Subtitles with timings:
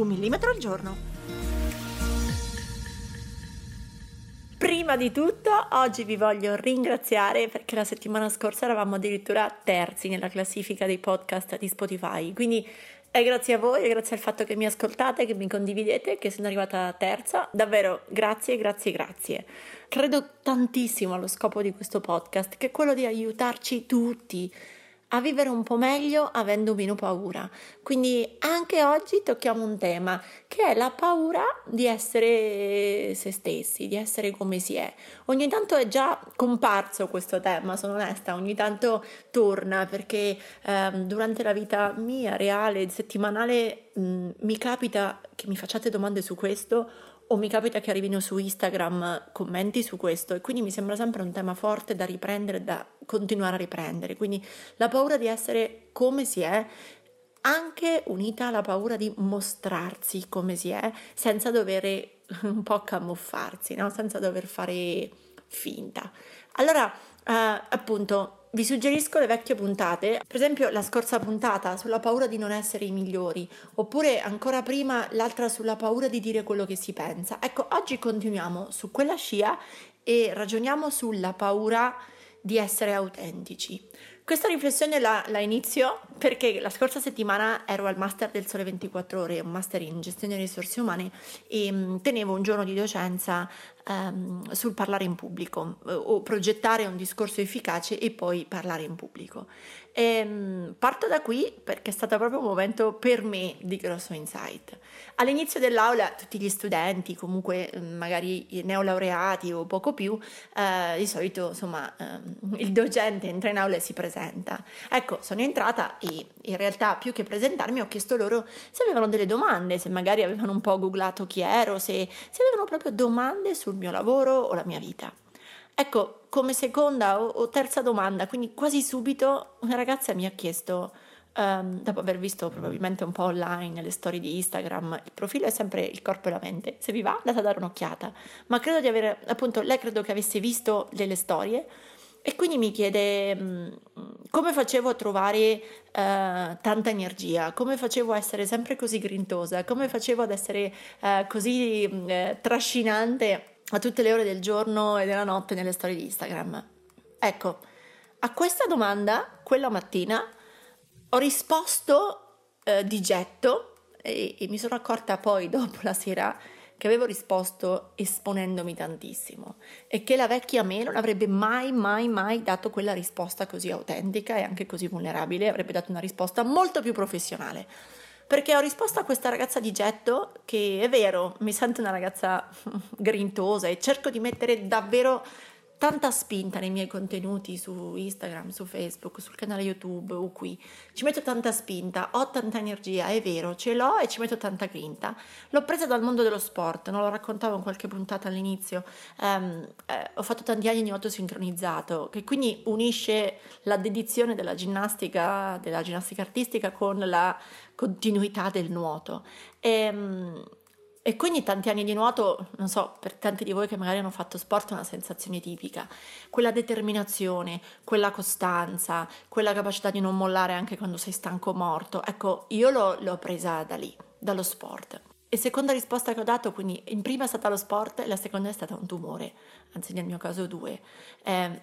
[0.00, 0.96] Un millimetro al giorno.
[4.56, 10.30] Prima di tutto, oggi vi voglio ringraziare perché la settimana scorsa eravamo addirittura terzi nella
[10.30, 12.32] classifica dei podcast di Spotify.
[12.32, 12.66] Quindi
[13.10, 16.30] è grazie a voi, è grazie al fatto che mi ascoltate, che mi condividete, che
[16.30, 17.50] sono arrivata terza.
[17.52, 19.44] Davvero grazie, grazie, grazie.
[19.86, 24.50] Credo tantissimo allo scopo di questo podcast, che è quello di aiutarci tutti
[25.12, 27.48] a vivere un po' meglio avendo meno paura.
[27.82, 33.96] Quindi anche oggi tocchiamo un tema che è la paura di essere se stessi, di
[33.96, 34.92] essere come si è.
[35.26, 41.42] Ogni tanto è già comparso questo tema, sono onesta, ogni tanto torna perché eh, durante
[41.42, 47.36] la vita mia reale, settimanale, mh, mi capita che mi facciate domande su questo o
[47.36, 51.30] mi capita che arrivino su Instagram commenti su questo e quindi mi sembra sempre un
[51.30, 54.16] tema forte da riprendere, da continuare a riprendere.
[54.16, 54.44] Quindi
[54.76, 56.66] la paura di essere come si è,
[57.42, 62.08] anche unita alla paura di mostrarsi come si è, senza dover
[62.42, 63.90] un po' camuffarsi, no?
[63.90, 65.08] senza dover fare
[65.46, 66.10] finta.
[66.54, 67.32] Allora, eh,
[67.68, 72.50] appunto, vi suggerisco le vecchie puntate, per esempio la scorsa puntata sulla paura di non
[72.50, 77.38] essere i migliori, oppure ancora prima l'altra sulla paura di dire quello che si pensa.
[77.40, 79.56] Ecco, oggi continuiamo su quella scia
[80.02, 81.94] e ragioniamo sulla paura
[82.40, 83.88] di essere autentici.
[84.24, 89.20] Questa riflessione la, la, inizio perché la scorsa settimana ero al Master del Sole 24
[89.20, 91.10] Ore, un Master in gestione delle risorse umane
[91.48, 93.50] e tenevo un giorno di docenza
[93.88, 98.96] um, sul parlare in pubblico uh, o progettare un discorso efficace e poi parlare in
[98.96, 99.46] pubblico.
[99.92, 104.12] E, um, parto da qui perché è stato proprio un momento per me di grosso
[104.12, 104.78] insight.
[105.16, 111.48] All'inizio dell'aula tutti gli studenti, comunque magari i neolaureati o poco più, uh, di solito
[111.48, 111.92] insomma
[112.56, 114.62] il docente entra in aula e si presenta presenta.
[114.90, 119.26] Ecco, sono entrata e in realtà più che presentarmi ho chiesto loro se avevano delle
[119.26, 123.69] domande, se magari avevano un po' googlato chi ero, se, se avevano proprio domande sul
[123.76, 125.12] mio lavoro o la mia vita.
[125.74, 130.92] Ecco, come seconda o, terza domanda, quindi quasi subito una ragazza mi ha chiesto
[131.32, 135.50] Um, dopo aver visto probabilmente un po' online le storie di Instagram, il profilo è
[135.50, 136.76] sempre il corpo e la mente.
[136.80, 138.12] Se vi va, andate a dare un'occhiata.
[138.48, 141.66] Ma credo di avere, appunto, lei credo che avesse visto delle storie
[142.22, 143.68] e quindi mi chiede mm,
[144.28, 149.88] come facevo a trovare uh, tanta energia, come facevo a essere sempre così grintosa, come
[149.88, 155.24] facevo ad essere uh, così uh, trascinante a tutte le ore del giorno e della
[155.24, 156.68] notte nelle storie di Instagram.
[157.18, 157.58] Ecco,
[158.20, 160.22] a questa domanda, quella mattina,
[161.08, 162.30] ho risposto
[162.84, 166.38] di getto e, e mi sono accorta poi dopo la sera
[166.76, 172.42] che avevo risposto esponendomi tantissimo e che la vecchia me non avrebbe mai, mai, mai
[172.42, 176.94] dato quella risposta così autentica e anche così vulnerabile, avrebbe dato una risposta molto più
[176.94, 177.66] professionale.
[178.30, 182.48] Perché ho risposto a questa ragazza di getto che è vero, mi sento una ragazza
[182.96, 185.24] grintosa e cerco di mettere davvero
[185.80, 190.62] tanta spinta nei miei contenuti su Instagram, su Facebook, sul canale YouTube o qui.
[190.92, 194.66] Ci metto tanta spinta, ho tanta energia, è vero, ce l'ho e ci metto tanta
[194.66, 195.16] grinta.
[195.48, 198.84] L'ho presa dal mondo dello sport, non lo raccontavo in qualche puntata all'inizio.
[199.22, 204.54] Um, eh, ho fatto tanti anni di nuoto sincronizzato, che quindi unisce la dedizione della
[204.54, 207.34] ginnastica, della ginnastica artistica con la
[207.74, 209.24] continuità del nuoto.
[209.58, 210.44] E, um,
[211.02, 214.10] e quindi tanti anni di nuoto, non so, per tanti di voi che magari hanno
[214.10, 215.88] fatto sport è una sensazione tipica,
[216.28, 222.04] quella determinazione, quella costanza, quella capacità di non mollare anche quando sei stanco o morto.
[222.04, 225.00] Ecco, io l'ho, l'ho presa da lì, dallo sport.
[225.30, 228.50] E seconda risposta che ho dato, quindi in prima è stata lo sport la seconda
[228.50, 229.32] è stata un tumore,
[229.72, 230.80] anzi nel mio caso due.
[231.22, 231.62] Eh,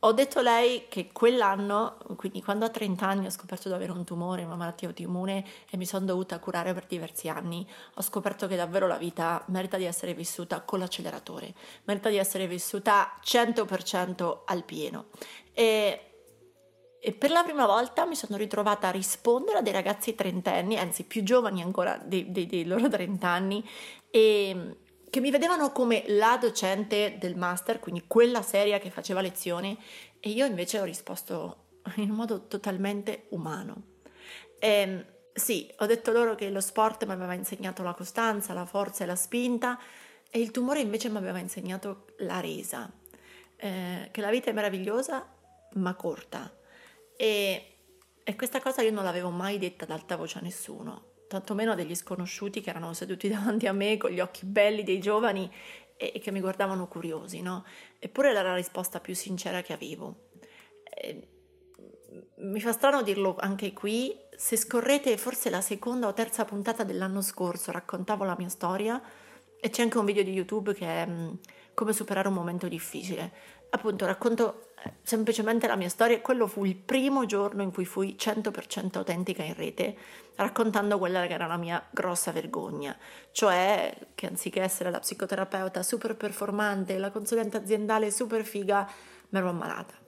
[0.00, 3.92] ho detto a lei che quell'anno, quindi quando a 30 anni ho scoperto di avere
[3.92, 8.46] un tumore, una malattia autoimmune e mi sono dovuta curare per diversi anni, ho scoperto
[8.46, 11.54] che davvero la vita merita di essere vissuta con l'acceleratore,
[11.84, 15.06] merita di essere vissuta 100% al pieno.
[15.52, 16.00] E,
[17.00, 21.04] e per la prima volta mi sono ritrovata a rispondere a dei ragazzi trentenni, anzi
[21.04, 23.66] più giovani ancora dei, dei, dei loro 30 anni,
[24.10, 24.76] e
[25.16, 29.78] che mi vedevano come la docente del master, quindi quella seria che faceva lezione,
[30.20, 33.94] e io invece ho risposto in un modo totalmente umano.
[34.58, 38.66] E, ehm, sì, ho detto loro che lo sport mi aveva insegnato la costanza, la
[38.66, 39.78] forza e la spinta
[40.30, 42.92] e il tumore invece mi aveva insegnato la resa,
[43.56, 45.26] eh, che la vita è meravigliosa
[45.76, 46.54] ma corta.
[47.16, 47.76] E,
[48.22, 51.74] e questa cosa io non l'avevo mai detta ad alta voce a nessuno, tantomeno a
[51.74, 55.50] degli sconosciuti che erano seduti davanti a me con gli occhi belli dei giovani
[55.96, 57.64] e, e che mi guardavano curiosi, no?
[57.98, 60.28] Eppure era la risposta più sincera che avevo.
[60.84, 61.28] E,
[62.38, 67.22] mi fa strano dirlo anche qui, se scorrete forse la seconda o terza puntata dell'anno
[67.22, 69.02] scorso raccontavo la mia storia
[69.58, 71.32] e c'è anche un video di YouTube che è mm,
[71.74, 73.32] come superare un momento difficile.
[73.70, 78.16] Appunto racconto eh, semplicemente la mia storia, quello fu il primo giorno in cui fui
[78.18, 79.96] 100% autentica in rete,
[80.36, 82.96] raccontando quella che era la mia grossa vergogna,
[83.32, 88.88] cioè che anziché essere la psicoterapeuta super performante, la consulente aziendale super figa,
[89.28, 90.04] mi ero ammalata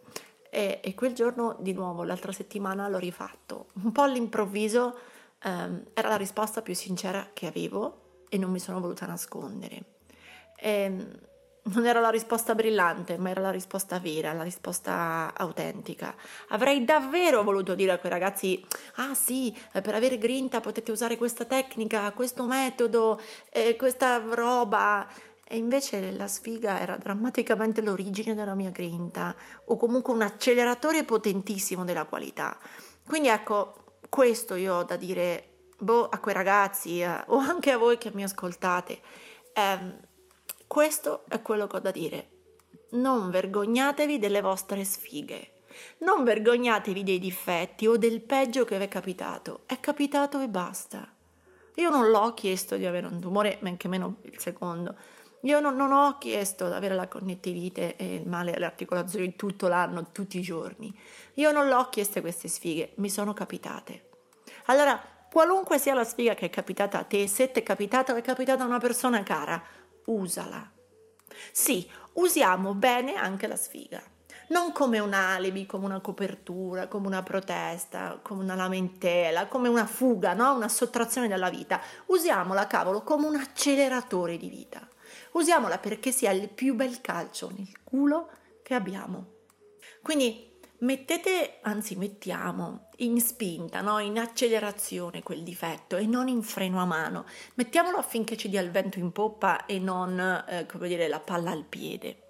[0.50, 3.66] e, e, quel giorno di nuovo, l'altra settimana, l'ho rifatto.
[3.82, 4.98] Un po' all'improvviso
[5.42, 9.84] ehm, era la risposta più sincera che avevo e non mi sono voluta nascondere.
[10.56, 11.18] E, ehm,
[11.72, 16.14] non era la risposta brillante, ma era la risposta vera, la risposta autentica.
[16.48, 18.64] Avrei davvero voluto dire a quei ragazzi:
[18.96, 23.20] Ah, sì, eh, per avere grinta potete usare questa tecnica, questo metodo,
[23.50, 25.06] eh, questa roba.
[25.50, 29.34] E invece la sfiga era drammaticamente l'origine della mia grinta,
[29.64, 32.58] o comunque un acceleratore potentissimo della qualità.
[33.06, 35.48] Quindi ecco, questo io ho da dire
[35.78, 39.00] boh, a quei ragazzi eh, o anche a voi che mi ascoltate.
[39.54, 40.06] Eh,
[40.68, 42.28] questo è quello che ho da dire.
[42.90, 45.62] Non vergognatevi delle vostre sfighe.
[45.98, 49.62] Non vergognatevi dei difetti o del peggio che vi è capitato.
[49.66, 51.12] È capitato e basta.
[51.74, 54.94] Io non l'ho chiesto di avere un tumore, men che meno il secondo
[55.42, 59.68] io non, non, ho chiesto di avere la connettivite e il male alle articolazioni tutto
[59.68, 60.92] l'anno, tutti i giorni.
[61.34, 64.08] Io non l'ho chieste queste sfighe, mi sono capitate.
[64.66, 65.00] Allora,
[65.30, 68.64] qualunque sia la sfiga che è capitata a te, se ti è capitata è capitata
[68.64, 69.62] a una persona cara,
[70.08, 70.70] usala.
[71.52, 74.02] Sì, usiamo bene anche la sfiga.
[74.48, 79.86] Non come un alibi, come una copertura, come una protesta, come una lamentela, come una
[79.86, 80.54] fuga, no?
[80.54, 81.80] una sottrazione dalla vita.
[82.06, 84.86] Usiamola, cavolo, come un acceleratore di vita.
[85.32, 88.30] Usiamola perché sia il più bel calcio nel culo
[88.62, 89.36] che abbiamo.
[90.02, 90.47] Quindi
[90.80, 93.98] mettete, anzi mettiamo in spinta, no?
[93.98, 97.24] in accelerazione quel difetto e non in freno a mano.
[97.54, 101.50] Mettiamolo affinché ci dia il vento in poppa e non, eh, come dire, la palla
[101.50, 102.22] al piede.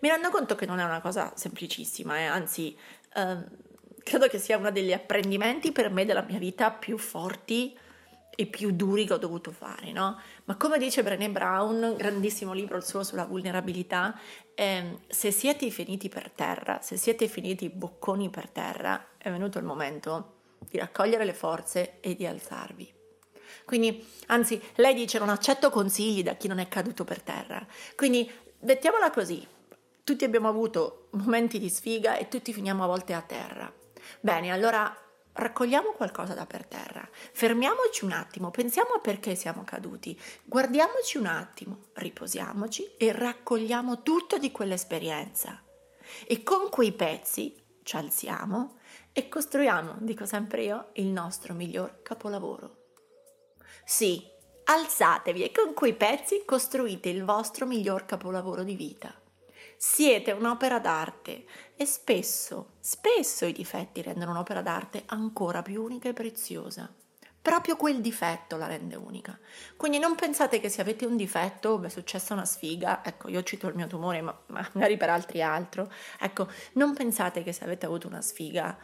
[0.00, 2.24] Mi rendo conto che non è una cosa semplicissima, eh?
[2.24, 2.76] anzi,
[3.14, 3.38] eh,
[4.02, 7.76] credo che sia uno degli apprendimenti per me della mia vita più forti
[8.40, 10.18] e più duri che ho dovuto fare, no?
[10.44, 14.18] Ma come dice Brené Brown, grandissimo libro il suo sulla vulnerabilità,
[14.60, 19.64] eh, se siete finiti per terra, se siete finiti bocconi per terra, è venuto il
[19.64, 20.34] momento
[20.68, 22.92] di raccogliere le forze e di alzarvi.
[23.64, 27.66] Quindi, anzi, lei dice non accetto consigli da chi non è caduto per terra.
[27.96, 29.46] Quindi, mettiamola così,
[30.04, 33.72] tutti abbiamo avuto momenti di sfiga e tutti finiamo a volte a terra.
[34.20, 34.94] Bene, allora
[35.40, 41.26] raccogliamo qualcosa da per terra, fermiamoci un attimo, pensiamo a perché siamo caduti, guardiamoci un
[41.26, 45.62] attimo, riposiamoci e raccogliamo tutto di quell'esperienza.
[46.26, 48.78] E con quei pezzi ci alziamo
[49.12, 52.76] e costruiamo, dico sempre io, il nostro miglior capolavoro.
[53.84, 54.22] Sì,
[54.64, 59.19] alzatevi e con quei pezzi costruite il vostro miglior capolavoro di vita.
[59.82, 66.12] Siete un'opera d'arte e spesso, spesso i difetti rendono un'opera d'arte ancora più unica e
[66.12, 66.94] preziosa.
[67.40, 69.38] Proprio quel difetto la rende unica.
[69.78, 73.42] Quindi non pensate che se avete un difetto, vi è successa una sfiga, ecco, io
[73.42, 75.90] cito il mio tumore, ma magari per altri altro.
[76.20, 78.76] Ecco, non pensate che se avete avuto una sfiga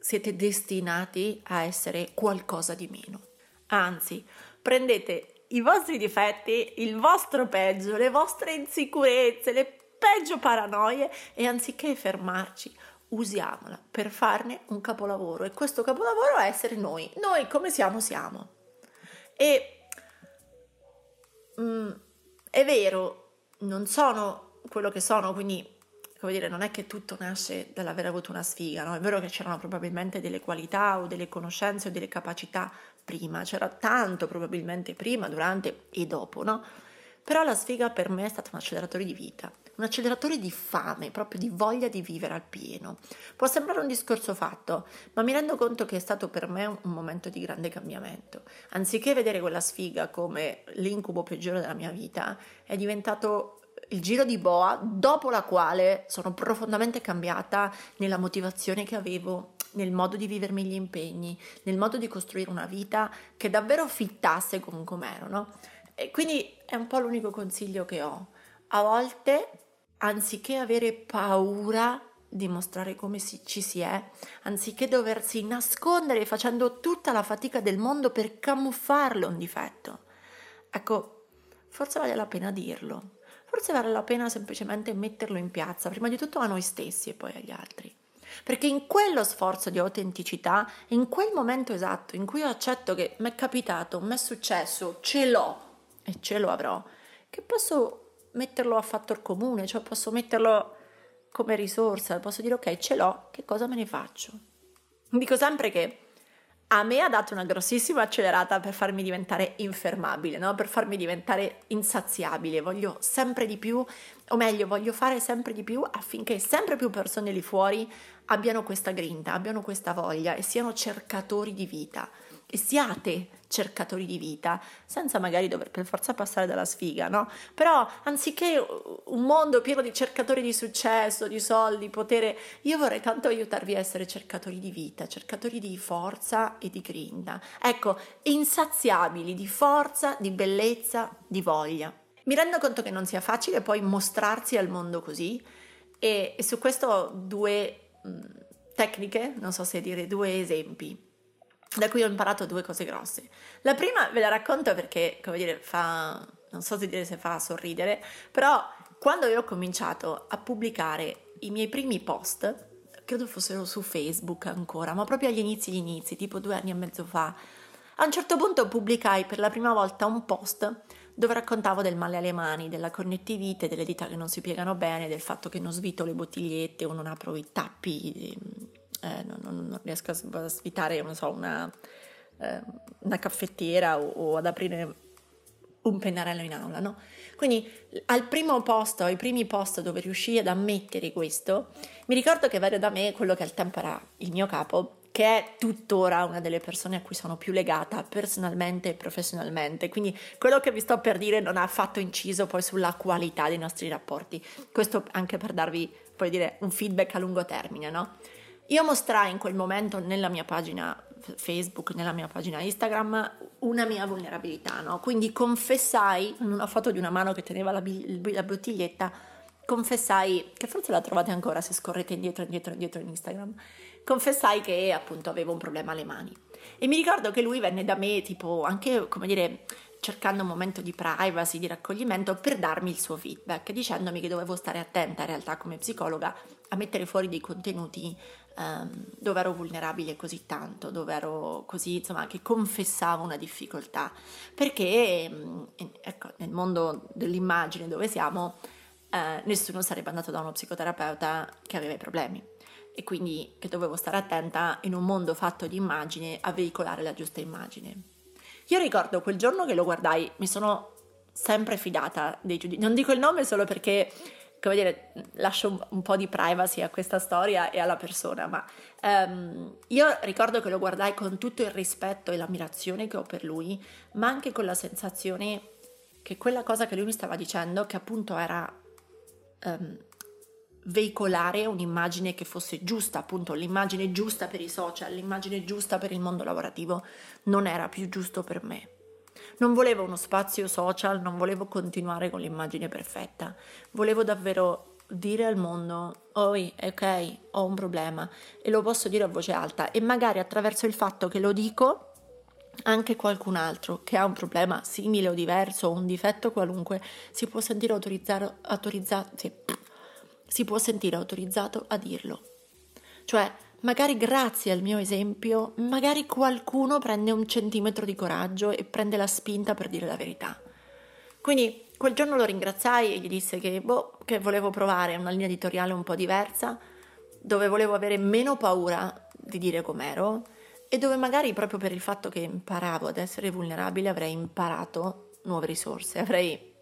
[0.00, 3.20] siete destinati a essere qualcosa di meno.
[3.68, 4.26] Anzi,
[4.60, 11.94] prendete i vostri difetti, il vostro peggio, le vostre insicurezze, le peggio paranoie e anziché
[11.94, 12.76] fermarci
[13.10, 18.48] usiamola per farne un capolavoro e questo capolavoro è essere noi, noi come siamo siamo.
[19.36, 19.86] E
[21.60, 21.90] mm,
[22.50, 25.78] è vero, non sono quello che sono, quindi
[26.18, 28.94] come dire, non è che tutto nasce dall'aver avuto una sfiga, no?
[28.94, 32.70] È vero che c'erano probabilmente delle qualità o delle conoscenze o delle capacità
[33.04, 36.62] prima, c'era tanto probabilmente prima, durante e dopo, no?
[37.24, 39.50] Però la sfiga per me è stata un acceleratore di vita
[39.82, 42.98] un acceleratore di fame, proprio di voglia di vivere al pieno.
[43.34, 46.78] Può sembrare un discorso fatto, ma mi rendo conto che è stato per me un
[46.92, 48.42] momento di grande cambiamento.
[48.70, 53.58] Anziché vedere quella sfiga come l'incubo peggiore della mia vita, è diventato
[53.88, 59.90] il giro di boa dopo la quale sono profondamente cambiata nella motivazione che avevo nel
[59.90, 64.84] modo di vivermi gli impegni, nel modo di costruire una vita che davvero fittasse con
[64.84, 65.52] com'ero, no?
[65.94, 68.28] E quindi è un po' l'unico consiglio che ho.
[68.74, 69.61] A volte,
[70.04, 74.02] anziché avere paura di mostrare come si, ci si è,
[74.42, 80.04] anziché doversi nascondere facendo tutta la fatica del mondo per camuffarlo un difetto,
[80.70, 81.26] ecco,
[81.68, 83.20] forse vale la pena dirlo.
[83.44, 87.14] Forse vale la pena semplicemente metterlo in piazza, prima di tutto a noi stessi e
[87.14, 87.94] poi agli altri.
[88.42, 93.14] Perché in quello sforzo di autenticità, in quel momento esatto in cui io accetto che
[93.18, 95.58] mi è capitato, mi è successo, ce l'ho
[96.02, 96.82] e ce lo avrò,
[97.28, 98.01] che posso
[98.32, 100.76] metterlo a fattor comune, cioè posso metterlo
[101.30, 104.32] come risorsa, posso dire ok, ce l'ho, che cosa me ne faccio?
[105.08, 105.98] Dico sempre che
[106.68, 110.54] a me ha dato una grossissima accelerata per farmi diventare infermabile, no?
[110.54, 112.62] per farmi diventare insaziabile.
[112.62, 113.84] Voglio sempre di più,
[114.28, 117.90] o meglio, voglio fare sempre di più affinché sempre più persone lì fuori
[118.26, 122.08] abbiano questa grinta, abbiano questa voglia e siano cercatori di vita
[122.54, 127.30] e siate cercatori di vita, senza magari dover per forza passare dalla sfiga, no?
[127.54, 128.62] Però anziché
[129.04, 133.78] un mondo pieno di cercatori di successo, di soldi, potere, io vorrei tanto aiutarvi a
[133.78, 137.40] essere cercatori di vita, cercatori di forza e di grinda.
[137.58, 141.90] Ecco, insaziabili di forza, di bellezza, di voglia.
[142.24, 145.42] Mi rendo conto che non sia facile poi mostrarsi al mondo così
[145.98, 148.20] e, e su questo ho due mh,
[148.74, 151.10] tecniche, non so se dire due esempi
[151.76, 153.28] da cui ho imparato due cose grosse.
[153.62, 157.38] La prima ve la racconto perché, come dire, fa, non so se dire se fa
[157.38, 158.62] sorridere, però
[158.98, 162.68] quando io ho cominciato a pubblicare i miei primi post,
[163.04, 166.74] credo fossero su Facebook ancora, ma proprio agli inizi gli inizi, tipo due anni e
[166.74, 167.34] mezzo fa,
[167.96, 170.82] a un certo punto pubblicai per la prima volta un post
[171.14, 175.08] dove raccontavo del male alle mani, della connettivite, delle dita che non si piegano bene,
[175.08, 178.36] del fatto che non svito le bottigliette o non apro i tappi
[179.02, 181.70] eh, non, non, riesco a svitare, non so, una,
[182.38, 182.60] eh,
[183.00, 184.94] una caffettiera o, o, ad aprire
[185.82, 186.96] un pennarello in aula, no?
[187.36, 187.68] Quindi
[188.06, 191.70] al primo posto, ai primi post dove riuscii ad ammettere questo,
[192.06, 195.24] mi ricordo che venne da me quello che al tempo era il mio capo, che
[195.24, 199.88] è tuttora una delle persone a cui sono più legata personalmente e professionalmente.
[199.88, 203.58] Quindi quello che vi sto per dire non ha affatto inciso poi sulla qualità dei
[203.58, 204.42] nostri rapporti.
[204.70, 208.16] Questo anche per darvi, poi dire, un feedback a lungo termine, no?
[208.66, 210.96] Io mostrai in quel momento nella mia pagina
[211.36, 214.98] Facebook, nella mia pagina Instagram, una mia vulnerabilità, no?
[215.00, 219.12] Quindi confessai, in una foto di una mano che teneva la, la bottiglietta,
[219.64, 223.54] confessai, che forse la trovate ancora se scorrete indietro, indietro, indietro in Instagram,
[224.04, 226.36] confessai che appunto avevo un problema alle mani.
[226.78, 229.64] E mi ricordo che lui venne da me, tipo, anche, come dire,
[230.00, 234.56] cercando un momento di privacy, di raccoglimento, per darmi il suo feedback, dicendomi che dovevo
[234.56, 236.34] stare attenta in realtà come psicologa
[236.68, 238.16] a mettere fuori dei contenuti
[238.56, 244.12] um, dove ero vulnerabile così tanto, dove ero così, insomma, che confessavo una difficoltà,
[244.54, 245.68] perché um,
[246.00, 248.56] ecco, nel mondo dell'immagine dove siamo,
[249.10, 252.42] uh, nessuno sarebbe andato da uno psicoterapeuta che aveva i problemi.
[252.94, 257.14] E quindi che dovevo stare attenta in un mondo fatto di immagine a veicolare la
[257.14, 258.02] giusta immagine.
[258.68, 260.92] Io ricordo quel giorno che lo guardai, mi sono
[261.32, 264.12] sempre fidata dei giudizi, non dico il nome solo perché
[264.62, 268.64] come dire, lascio un, po' di privacy a questa storia e alla persona, ma
[269.02, 273.42] um, io ricordo che lo guardai con tutto il rispetto e l'ammirazione che ho per
[273.42, 275.70] lui, ma anche con la sensazione
[276.22, 278.72] che quella cosa che lui mi stava dicendo, che appunto era
[279.64, 279.98] um,
[280.84, 286.20] veicolare un'immagine che fosse giusta, appunto l'immagine giusta per i social, l'immagine giusta per il
[286.20, 287.04] mondo lavorativo,
[287.44, 288.88] non era più giusto per me.
[289.58, 293.54] Non volevo uno spazio social, non volevo continuare con l'immagine perfetta,
[293.92, 298.28] volevo davvero dire al mondo, oi, ok, ho un problema.
[298.62, 299.90] E lo posso dire a voce alta.
[299.90, 302.08] E magari attraverso il fatto che lo dico
[302.84, 307.46] anche qualcun altro che ha un problema simile o diverso o un difetto qualunque si
[307.46, 309.52] può sentire autorizzato, autorizzato sì,
[310.46, 312.42] si può sentire autorizzato a dirlo.
[313.24, 313.50] Cioè,
[313.82, 319.26] magari grazie al mio esempio, magari qualcuno prende un centimetro di coraggio e prende la
[319.26, 320.60] spinta per dire la verità.
[321.40, 325.46] Quindi quel giorno lo ringraziai e gli disse che, boh, che volevo provare una linea
[325.46, 326.78] editoriale un po' diversa,
[327.40, 330.44] dove volevo avere meno paura di dire com'ero
[330.88, 335.66] e dove magari proprio per il fatto che imparavo ad essere vulnerabile avrei imparato nuove
[335.66, 336.72] risorse, avrei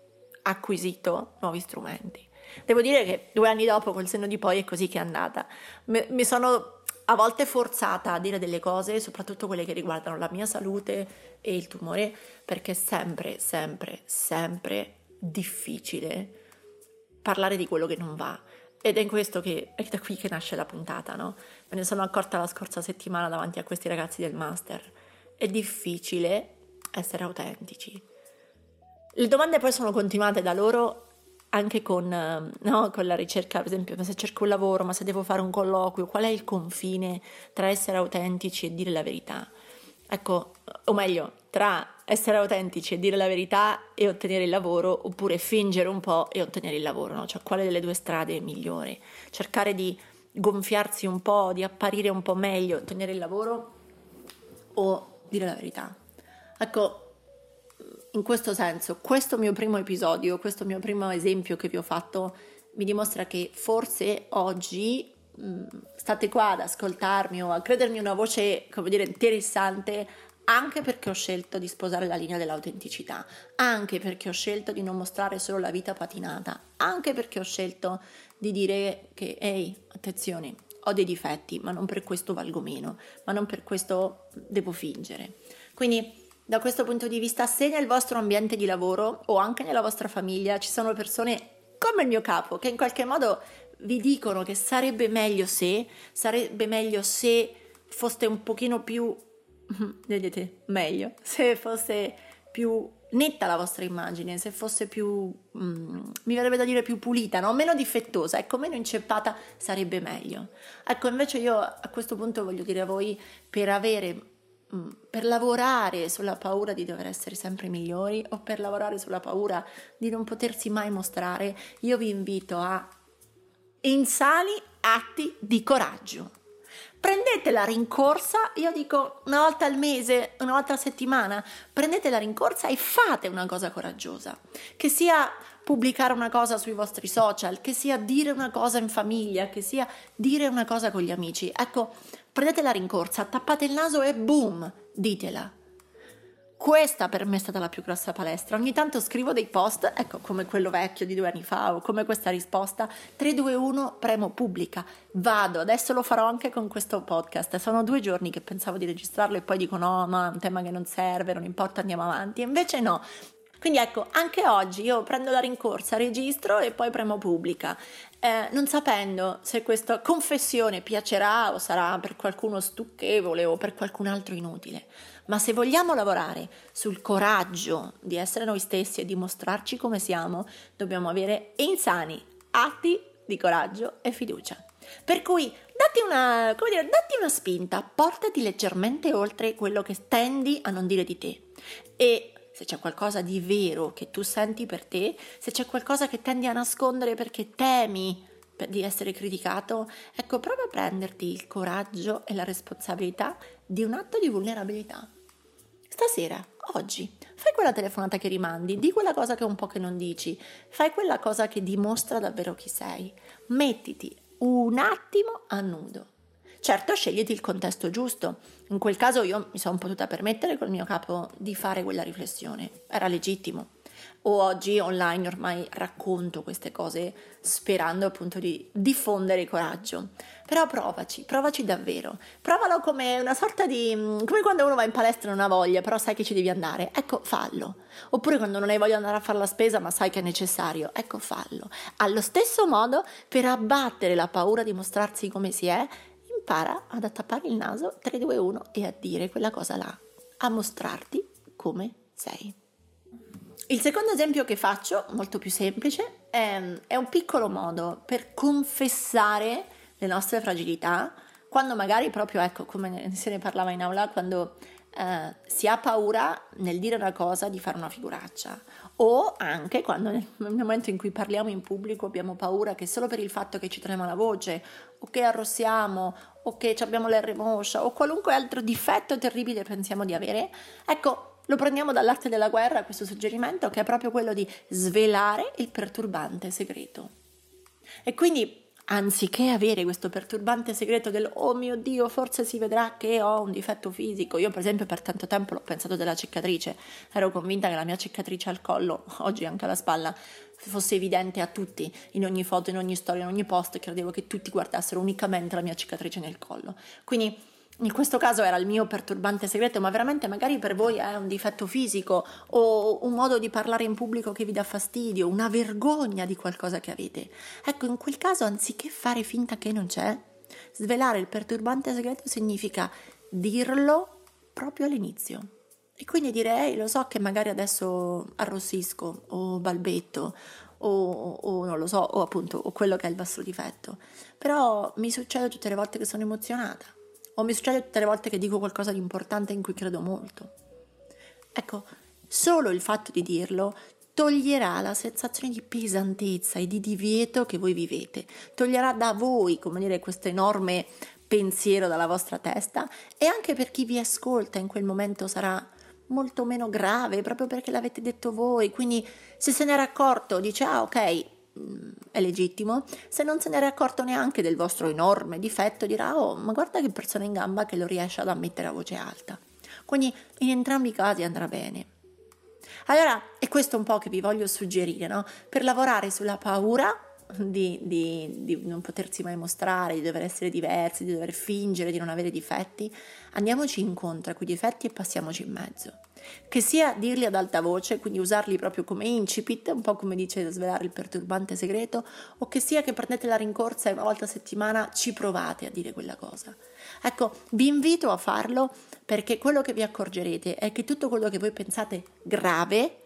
[0.43, 2.29] acquisito nuovi strumenti.
[2.65, 5.47] Devo dire che due anni dopo, col senno di poi, è così che è andata.
[5.85, 6.80] Mi sono
[7.11, 11.57] a volte forzata a dire delle cose, soprattutto quelle che riguardano la mia salute e
[11.57, 12.15] il tumore,
[12.45, 16.39] perché è sempre, sempre, sempre difficile
[17.21, 18.41] parlare di quello che non va.
[18.83, 21.35] ed è in questo che è da qui che nasce la puntata, no?
[21.69, 24.81] Me ne sono accorta la scorsa settimana davanti a questi ragazzi del master.
[25.37, 26.55] È difficile
[26.93, 28.01] essere autentici.
[29.13, 31.10] Le domande poi sono continuate da loro
[31.51, 35.23] anche con, no, con, la ricerca, per esempio, se cerco un lavoro, ma se devo
[35.23, 37.21] fare un colloquio, qual è il confine
[37.53, 39.49] tra essere autentici e dire la verità?
[40.09, 40.53] Ecco,
[40.85, 45.89] o meglio, tra essere autentici e dire la verità e ottenere il lavoro, oppure fingere
[45.89, 47.27] un po' e ottenere il lavoro, no?
[47.27, 48.99] Cioè, quale delle due strade è migliore?
[49.31, 49.99] Cercare di
[50.33, 53.73] gonfiarsi un po', di apparire un po' meglio, ottenere il lavoro
[54.75, 55.95] o dire la verità?
[56.59, 57.10] Ecco,
[58.13, 62.37] in questo senso, questo mio primo episodio, questo mio primo esempio che vi ho fatto,
[62.75, 65.65] mi dimostra che forse oggi mh,
[65.97, 70.07] state qua ad ascoltarmi o a credermi una voce, come dire, interessante
[70.45, 73.25] anche perché ho scelto di sposare la linea dell'autenticità,
[73.57, 78.01] anche perché ho scelto di non mostrare solo la vita patinata, anche perché ho scelto
[78.37, 83.33] di dire che, ehi, attenzione, ho dei difetti, ma non per questo valgo meno, ma
[83.33, 85.35] non per questo devo fingere.
[85.73, 86.20] Quindi
[86.51, 90.09] da questo punto di vista, se nel vostro ambiente di lavoro o anche nella vostra
[90.09, 93.41] famiglia ci sono persone come il mio capo che in qualche modo
[93.83, 97.55] vi dicono che sarebbe meglio se, sarebbe meglio se
[97.87, 99.17] foste un pochino più,
[100.09, 102.17] vedete, meglio, se fosse
[102.51, 107.39] più netta la vostra immagine, se fosse più, mm, mi verrebbe da dire più pulita,
[107.39, 107.53] no?
[107.53, 110.49] meno difettosa, ecco, meno inceppata sarebbe meglio.
[110.85, 113.17] Ecco, invece io a questo punto voglio dire a voi,
[113.49, 114.30] per avere
[115.11, 119.65] per lavorare sulla paura di dover essere sempre migliori o per lavorare sulla paura
[119.99, 122.89] di non potersi mai mostrare, io vi invito a
[123.83, 126.31] insani atti di coraggio.
[127.01, 132.19] Prendete la rincorsa, io dico una volta al mese, una volta a settimana, prendete la
[132.19, 134.39] rincorsa e fate una cosa coraggiosa,
[134.77, 135.31] che sia
[135.65, 139.89] pubblicare una cosa sui vostri social, che sia dire una cosa in famiglia, che sia
[140.15, 141.51] dire una cosa con gli amici.
[141.55, 141.95] Ecco,
[142.33, 145.59] prendete la rincorsa, tappate il naso e boom, ditela.
[146.61, 148.55] Questa per me è stata la più grossa palestra.
[148.55, 152.05] Ogni tanto scrivo dei post, ecco come quello vecchio di due anni fa o come
[152.05, 154.85] questa risposta 321 premo pubblica.
[155.13, 157.57] Vado, adesso lo farò anche con questo podcast.
[157.57, 160.61] Sono due giorni che pensavo di registrarlo e poi dico no, ma è un tema
[160.61, 162.43] che non serve, non importa, andiamo avanti.
[162.43, 163.01] Invece no,
[163.61, 167.77] quindi ecco, anche oggi io prendo la rincorsa, registro e poi premo pubblica,
[168.19, 174.07] eh, non sapendo se questa confessione piacerà o sarà per qualcuno stucchevole o per qualcun
[174.07, 174.87] altro inutile.
[175.27, 180.47] Ma se vogliamo lavorare sul coraggio di essere noi stessi e di mostrarci come siamo,
[180.75, 182.19] dobbiamo avere insani
[182.53, 184.57] atti di coraggio e fiducia.
[185.05, 190.71] Per cui datti una, dire, datti una spinta, portati leggermente oltre quello che tendi a
[190.71, 191.43] non dire di te
[191.97, 196.21] e se c'è qualcosa di vero che tu senti per te, se c'è qualcosa che
[196.21, 198.29] tendi a nascondere perché temi
[198.69, 204.19] di essere criticato, ecco, prova a prenderti il coraggio e la responsabilità di un atto
[204.19, 205.09] di vulnerabilità.
[205.89, 206.39] Stasera,
[206.75, 210.39] oggi, fai quella telefonata che rimandi, di quella cosa che un po' che non dici,
[210.69, 213.11] fai quella cosa che dimostra davvero chi sei.
[213.47, 216.19] Mettiti un attimo a nudo.
[216.61, 218.37] Certo, sceglieti il contesto giusto.
[218.69, 222.71] In quel caso io mi sono potuta permettere col mio capo di fare quella riflessione.
[222.87, 223.79] Era legittimo.
[224.23, 230.09] O oggi online ormai racconto queste cose sperando appunto di diffondere coraggio.
[230.47, 232.19] Però provaci, provaci davvero.
[232.43, 233.93] Provalo come una sorta di...
[233.95, 236.51] come quando uno va in palestra e non ha voglia, però sai che ci devi
[236.51, 236.91] andare.
[236.95, 237.77] Ecco, fallo.
[238.11, 240.23] Oppure quando non hai voglia di andare a fare la spesa ma sai che è
[240.23, 240.91] necessario.
[240.93, 241.71] Ecco, fallo.
[241.97, 245.87] Allo stesso modo, per abbattere la paura di mostrarsi come si è,
[246.41, 249.99] impara ad attappare il naso 3, 2, 1 e a dire quella cosa là,
[250.39, 252.53] a mostrarti come sei.
[253.69, 259.67] Il secondo esempio che faccio, molto più semplice, è, è un piccolo modo per confessare
[259.97, 261.15] le nostre fragilità,
[261.49, 264.57] quando magari proprio, ecco, come se ne parlava in aula, quando
[264.93, 268.61] eh, si ha paura nel dire una cosa di fare una figuraccia
[268.97, 273.21] o anche quando nel momento in cui parliamo in pubblico abbiamo paura che solo per
[273.21, 274.63] il fatto che ci trema la voce
[274.99, 280.15] o che arrossiamo o che abbiamo l'R moscia o qualunque altro difetto terribile pensiamo di
[280.15, 280.51] avere,
[280.85, 285.69] ecco, lo prendiamo dall'arte della guerra questo suggerimento che è proprio quello di svelare il
[285.69, 287.11] perturbante segreto.
[288.05, 293.23] E quindi anziché avere questo perturbante segreto del oh mio dio, forse si vedrà che
[293.23, 294.37] ho un difetto fisico.
[294.39, 296.77] Io, per esempio, per tanto tempo l'ho pensato della cicatrice,
[297.13, 300.15] ero convinta che la mia cicatrice al collo, oggi anche alla spalla,
[300.57, 304.27] fosse evidente a tutti, in ogni foto, in ogni storia, in ogni post, credevo che
[304.27, 306.75] tutti guardassero unicamente la mia cicatrice nel collo.
[307.05, 307.35] Quindi
[307.83, 311.27] in questo caso era il mio perturbante segreto, ma veramente magari per voi è un
[311.27, 316.27] difetto fisico o un modo di parlare in pubblico che vi dà fastidio, una vergogna
[316.27, 317.31] di qualcosa che avete.
[317.65, 320.19] Ecco, in quel caso, anziché fare finta che non c'è,
[320.75, 322.91] svelare il perturbante segreto significa
[323.31, 325.41] dirlo proprio all'inizio.
[325.95, 330.35] E quindi dire, ehi, lo so che magari adesso arrossisco o balbetto
[330.79, 333.99] o, o, non lo so, o appunto o quello che è il vostro difetto,
[334.39, 336.87] però mi succede tutte le volte che sono emozionata
[337.35, 340.53] o mi succede tutte le volte che dico qualcosa di importante in cui credo molto.
[341.53, 341.85] Ecco,
[342.27, 343.75] solo il fatto di dirlo
[344.13, 349.81] toglierà la sensazione di pesantezza e di divieto che voi vivete, toglierà da voi, come
[349.81, 350.87] dire, questo enorme
[351.27, 355.65] pensiero dalla vostra testa e anche per chi vi ascolta in quel momento sarà
[356.09, 359.07] molto meno grave proprio perché l'avete detto voi, quindi
[359.39, 361.40] se se n'era accorto dice ah ok
[362.11, 366.53] è legittimo, se non se n'era accorto neanche del vostro enorme difetto dirà oh ma
[366.53, 369.39] guarda che persona in gamba che lo riesce ad ammettere a voce alta.
[369.85, 371.87] Quindi in entrambi i casi andrà bene.
[372.87, 375.25] Allora è questo un po' che vi voglio suggerire, no?
[375.49, 376.95] Per lavorare sulla paura
[377.37, 381.99] di, di, di, non potersi mai mostrare, di dover essere diversi, di dover fingere di
[381.99, 382.93] non avere difetti,
[383.33, 385.93] andiamoci incontro a quei difetti e passiamoci in mezzo.
[386.49, 390.51] Che sia dirli ad alta voce, quindi usarli proprio come incipit, un po' come dice
[390.51, 392.05] svelare il perturbante segreto,
[392.39, 395.71] o che sia che prendete la rincorsa e una volta a settimana ci provate a
[395.71, 396.55] dire quella cosa.
[397.03, 398.73] Ecco, vi invito a farlo
[399.05, 403.03] perché quello che vi accorgerete è che tutto quello che voi pensate grave,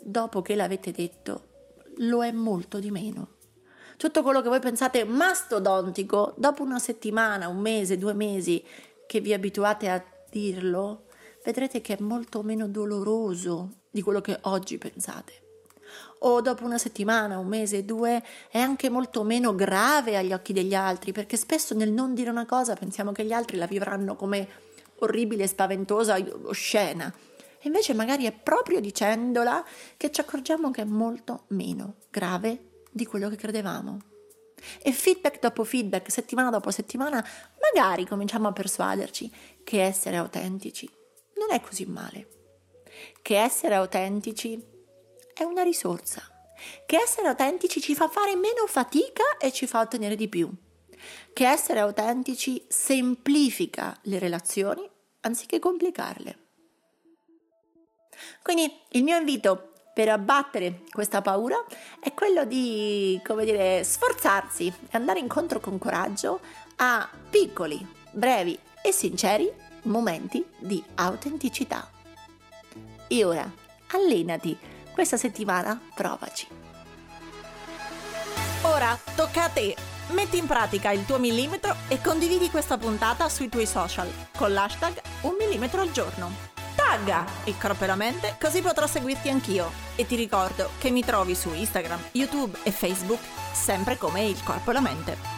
[0.00, 1.46] dopo che l'avete detto,
[1.98, 3.36] lo è molto di meno
[3.98, 8.64] tutto quello che voi pensate mastodontico, dopo una settimana, un mese, due mesi
[9.08, 11.07] che vi abituate a dirlo,
[11.44, 15.46] vedrete che è molto meno doloroso di quello che oggi pensate.
[16.20, 20.74] O dopo una settimana, un mese, due, è anche molto meno grave agli occhi degli
[20.74, 24.48] altri, perché spesso nel non dire una cosa pensiamo che gli altri la vivranno come
[24.98, 27.12] orribile, spaventosa, oscena.
[27.60, 29.64] E invece magari è proprio dicendola
[29.96, 33.98] che ci accorgiamo che è molto meno grave di quello che credevamo.
[34.82, 37.24] E feedback dopo feedback, settimana dopo settimana,
[37.72, 40.97] magari cominciamo a persuaderci che essere autentici
[41.38, 42.28] non è così male,
[43.22, 44.60] che essere autentici
[45.32, 46.22] è una risorsa,
[46.86, 50.50] che essere autentici ci fa fare meno fatica e ci fa ottenere di più,
[51.32, 54.88] che essere autentici semplifica le relazioni
[55.20, 56.46] anziché complicarle.
[58.42, 61.64] Quindi il mio invito per abbattere questa paura
[62.00, 66.40] è quello di, come dire, sforzarsi e andare incontro con coraggio
[66.76, 71.88] a piccoli, brevi e sinceri momenti di autenticità.
[73.06, 73.50] E ora,
[73.92, 74.56] allenati.
[74.92, 76.46] Questa settimana provaci.
[78.62, 79.76] Ora tocca a te.
[80.08, 85.00] Metti in pratica il tuo millimetro e condividi questa puntata sui tuoi social con l'hashtag
[85.22, 86.48] un millimetro al giorno
[86.88, 89.70] tagga il corpo e la mente così potrò seguirti anch'io.
[89.94, 93.20] E ti ricordo che mi trovi su Instagram, YouTube e Facebook
[93.52, 95.37] sempre come il corpo e la mente.